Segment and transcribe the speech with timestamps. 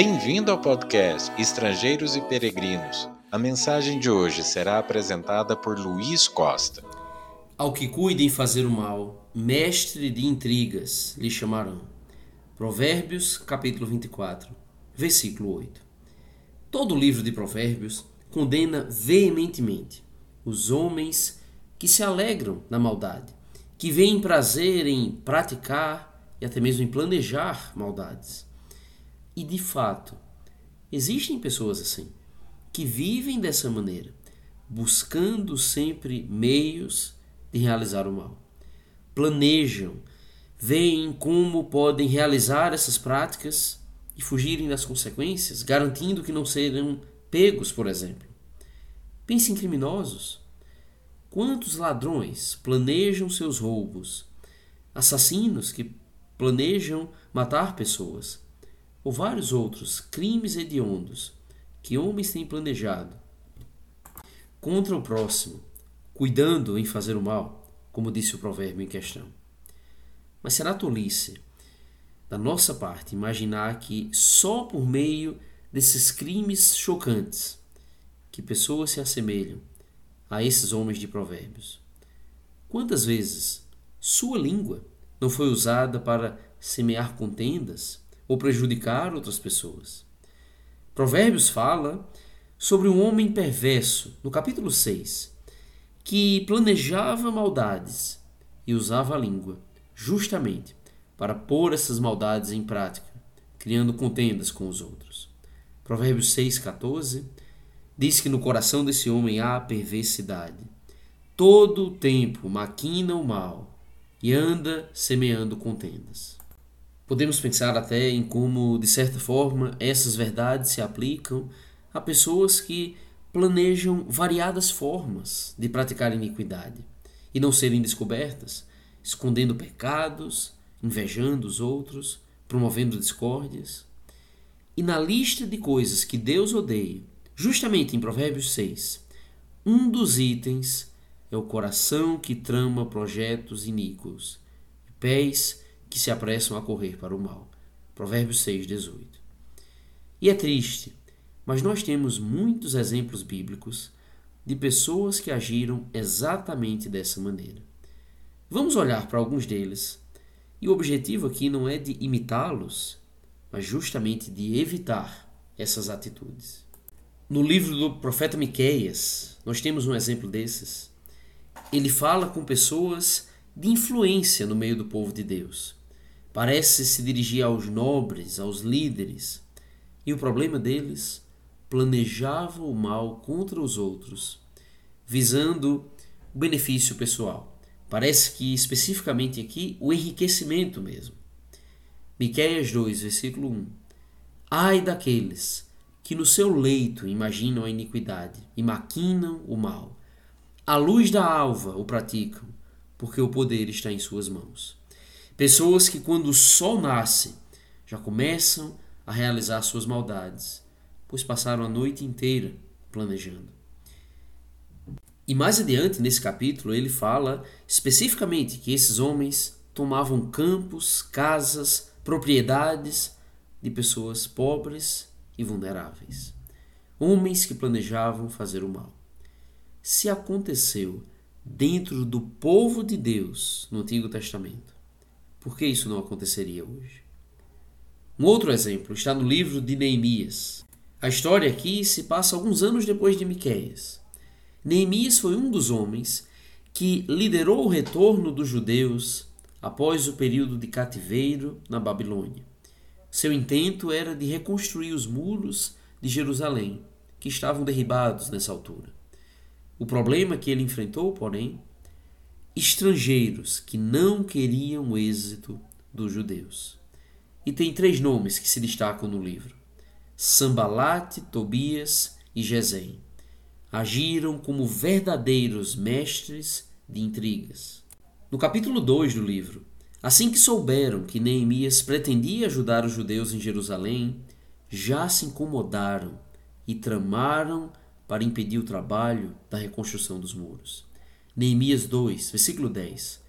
[0.00, 3.08] Bem-vindo ao podcast Estrangeiros e Peregrinos.
[3.32, 6.84] A mensagem de hoje será apresentada por Luiz Costa.
[7.56, 11.80] Ao que cuide em fazer o mal, mestre de intrigas lhe chamarão.
[12.56, 14.48] Provérbios, capítulo 24,
[14.94, 15.80] versículo 8.
[16.70, 20.04] Todo o livro de Provérbios condena veementemente
[20.44, 21.40] os homens
[21.76, 23.34] que se alegram na maldade,
[23.76, 28.47] que veem prazer em praticar e até mesmo em planejar maldades.
[29.38, 30.16] E de fato,
[30.90, 32.08] existem pessoas assim,
[32.72, 34.12] que vivem dessa maneira,
[34.68, 37.14] buscando sempre meios
[37.52, 38.42] de realizar o mal.
[39.14, 39.94] Planejam,
[40.58, 43.80] veem como podem realizar essas práticas
[44.16, 47.00] e fugirem das consequências, garantindo que não serão
[47.30, 48.28] pegos, por exemplo.
[49.24, 50.40] Pense em criminosos.
[51.30, 54.26] Quantos ladrões planejam seus roubos?
[54.92, 55.94] Assassinos que
[56.36, 58.47] planejam matar pessoas?
[59.08, 61.32] Ou vários outros crimes hediondos
[61.82, 63.16] que homens têm planejado
[64.60, 65.64] contra o próximo,
[66.12, 69.24] cuidando em fazer o mal, como disse o provérbio em questão.
[70.42, 71.40] Mas será tolice
[72.28, 75.40] da nossa parte imaginar que só por meio
[75.72, 77.58] desses crimes chocantes
[78.30, 79.58] que pessoas se assemelham
[80.28, 81.80] a esses homens de provérbios.
[82.68, 83.66] Quantas vezes
[83.98, 84.84] sua língua
[85.18, 90.06] não foi usada para semear contendas ou prejudicar outras pessoas?
[90.94, 92.08] Provérbios fala
[92.58, 95.34] sobre um homem perverso, no capítulo 6,
[96.04, 98.20] que planejava maldades
[98.66, 99.58] e usava a língua
[99.94, 100.76] justamente
[101.16, 103.08] para pôr essas maldades em prática,
[103.58, 105.28] criando contendas com os outros.
[105.82, 107.24] Provérbios 6,14
[107.96, 110.64] diz que no coração desse homem há perversidade.
[111.36, 113.76] Todo o tempo maquina o mal
[114.22, 116.37] e anda semeando contendas.
[117.08, 121.48] Podemos pensar até em como, de certa forma, essas verdades se aplicam
[121.92, 122.98] a pessoas que
[123.32, 126.84] planejam variadas formas de praticar iniquidade
[127.32, 128.66] e não serem descobertas,
[129.02, 130.52] escondendo pecados,
[130.82, 133.86] invejando os outros, promovendo discórdias.
[134.76, 137.00] E na lista de coisas que Deus odeia,
[137.34, 139.02] justamente em Provérbios 6,
[139.64, 140.92] um dos itens
[141.30, 144.38] é o coração que trama projetos iníquos,
[145.00, 147.48] pés que se apressam a correr para o mal.
[147.94, 149.20] Provérbios 6, 18.
[150.20, 150.94] E é triste,
[151.44, 153.90] mas nós temos muitos exemplos bíblicos
[154.44, 157.62] de pessoas que agiram exatamente dessa maneira.
[158.50, 160.00] Vamos olhar para alguns deles
[160.60, 162.98] e o objetivo aqui não é de imitá-los,
[163.52, 166.64] mas justamente de evitar essas atitudes.
[167.28, 170.90] No livro do profeta Miqueias, nós temos um exemplo desses.
[171.72, 175.77] Ele fala com pessoas de influência no meio do povo de Deus.
[176.32, 179.42] Parece se dirigir aos nobres, aos líderes.
[180.04, 181.22] E o problema deles
[181.68, 184.40] planejava o mal contra os outros,
[185.06, 185.84] visando
[186.34, 187.58] o benefício pessoal.
[187.90, 191.14] Parece que especificamente aqui o enriquecimento mesmo.
[192.18, 193.66] Miqueias 2, versículo 1.
[194.50, 195.68] Ai daqueles
[196.02, 199.98] que no seu leito imaginam a iniquidade e maquinam o mal.
[200.66, 202.48] À luz da alva o praticam,
[202.96, 204.76] porque o poder está em suas mãos.
[205.38, 207.36] Pessoas que quando o sol nasce
[207.86, 208.76] já começam
[209.06, 210.64] a realizar suas maldades,
[211.06, 212.56] pois passaram a noite inteira
[212.90, 213.48] planejando.
[215.28, 223.16] E mais adiante nesse capítulo ele fala especificamente que esses homens tomavam campos, casas, propriedades
[223.62, 226.34] de pessoas pobres e vulneráveis.
[226.98, 228.92] Homens que planejavam fazer o mal.
[229.80, 231.04] Se aconteceu
[231.44, 234.77] dentro do povo de Deus no Antigo Testamento,
[235.40, 237.02] por que isso não aconteceria hoje?
[238.18, 240.66] Um outro exemplo está no livro de Neemias.
[241.00, 244.00] A história aqui se passa alguns anos depois de Miqueias.
[244.64, 246.26] Neemias foi um dos homens
[246.74, 249.28] que liderou o retorno dos judeus
[249.62, 252.44] após o período de cativeiro na Babilônia.
[253.10, 256.82] Seu intento era de reconstruir os muros de Jerusalém,
[257.18, 258.92] que estavam derribados nessa altura.
[259.78, 261.60] O problema que ele enfrentou, porém,
[262.58, 265.60] estrangeiros que não queriam o êxito
[265.94, 266.78] dos judeus.
[267.46, 269.54] E tem três nomes que se destacam no livro:
[270.16, 273.00] Sambalate, Tobias e Gesem
[273.70, 277.84] agiram como verdadeiros mestres de intrigas.
[278.30, 279.64] No capítulo 2 do livro,
[280.02, 284.24] assim que souberam que Neemias pretendia ajudar os judeus em Jerusalém,
[284.70, 286.18] já se incomodaram
[286.66, 287.70] e tramaram
[288.06, 290.87] para impedir o trabalho da reconstrução dos muros.
[291.36, 293.20] Neemias 2, versículo 10,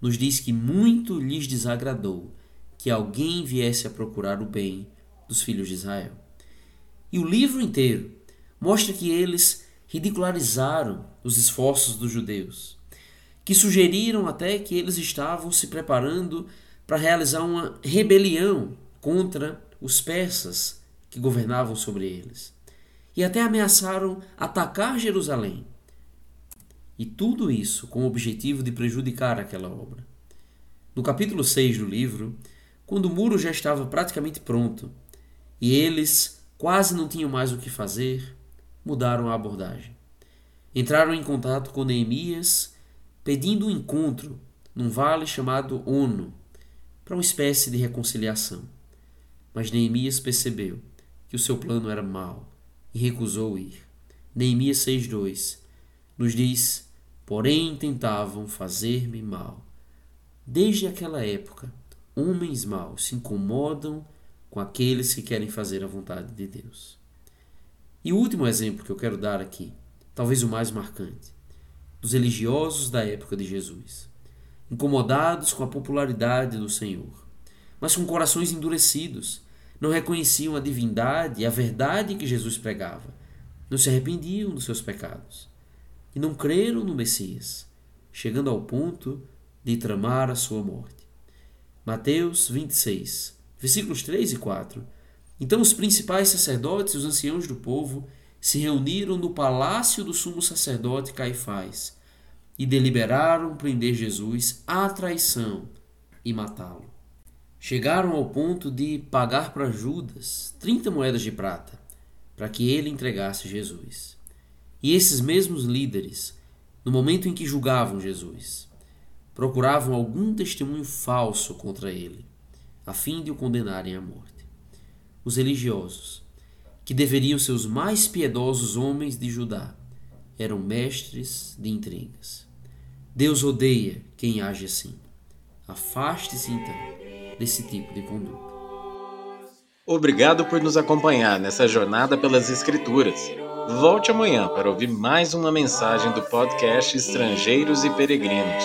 [0.00, 2.34] nos diz que muito lhes desagradou
[2.78, 4.86] que alguém viesse a procurar o bem
[5.28, 6.12] dos filhos de Israel.
[7.12, 8.12] E o livro inteiro
[8.60, 12.78] mostra que eles ridicularizaram os esforços dos judeus,
[13.44, 16.46] que sugeriram até que eles estavam se preparando
[16.86, 22.52] para realizar uma rebelião contra os persas que governavam sobre eles.
[23.16, 25.66] E até ameaçaram atacar Jerusalém.
[26.98, 30.04] E tudo isso com o objetivo de prejudicar aquela obra.
[30.96, 32.36] No capítulo 6 do livro,
[32.84, 34.90] quando o muro já estava praticamente pronto
[35.60, 38.36] e eles quase não tinham mais o que fazer,
[38.84, 39.96] mudaram a abordagem.
[40.74, 42.74] Entraram em contato com Neemias,
[43.22, 44.40] pedindo um encontro
[44.74, 46.34] num vale chamado Ono,
[47.04, 48.62] para uma espécie de reconciliação.
[49.54, 50.80] Mas Neemias percebeu
[51.28, 52.52] que o seu plano era mau
[52.92, 53.82] e recusou ir.
[54.34, 55.58] Neemias 6,2
[56.16, 56.87] nos diz:
[57.28, 59.62] Porém tentavam fazer-me mal.
[60.46, 61.70] Desde aquela época,
[62.16, 64.02] homens maus se incomodam
[64.48, 66.98] com aqueles que querem fazer a vontade de Deus.
[68.02, 69.74] E o último exemplo que eu quero dar aqui,
[70.14, 71.34] talvez o mais marcante,
[72.00, 74.08] dos religiosos da época de Jesus,
[74.70, 77.26] incomodados com a popularidade do Senhor,
[77.78, 79.42] mas com corações endurecidos,
[79.78, 83.14] não reconheciam a divindade e a verdade que Jesus pregava,
[83.68, 85.46] não se arrependiam dos seus pecados
[86.18, 87.64] e não creram no Messias,
[88.10, 89.22] chegando ao ponto
[89.62, 91.06] de tramar a sua morte.
[91.86, 94.84] Mateus 26, versículos 3 e 4.
[95.38, 98.08] Então os principais sacerdotes e os anciãos do povo
[98.40, 101.96] se reuniram no palácio do sumo sacerdote Caifás
[102.58, 105.68] e deliberaram prender Jesus à traição
[106.24, 106.92] e matá-lo.
[107.60, 111.78] Chegaram ao ponto de pagar para Judas 30 moedas de prata
[112.34, 114.17] para que ele entregasse Jesus.
[114.82, 116.36] E esses mesmos líderes,
[116.84, 118.68] no momento em que julgavam Jesus,
[119.34, 122.24] procuravam algum testemunho falso contra ele,
[122.86, 124.46] a fim de o condenarem à morte.
[125.24, 126.22] Os religiosos,
[126.84, 129.74] que deveriam ser os mais piedosos homens de Judá,
[130.38, 132.46] eram mestres de intrigas.
[133.14, 134.94] Deus odeia quem age assim.
[135.66, 136.98] Afaste-se então
[137.38, 138.48] desse tipo de conduta.
[139.84, 143.20] Obrigado por nos acompanhar nessa jornada pelas Escrituras.
[143.68, 148.64] Volte amanhã para ouvir mais uma mensagem do podcast Estrangeiros e Peregrinos.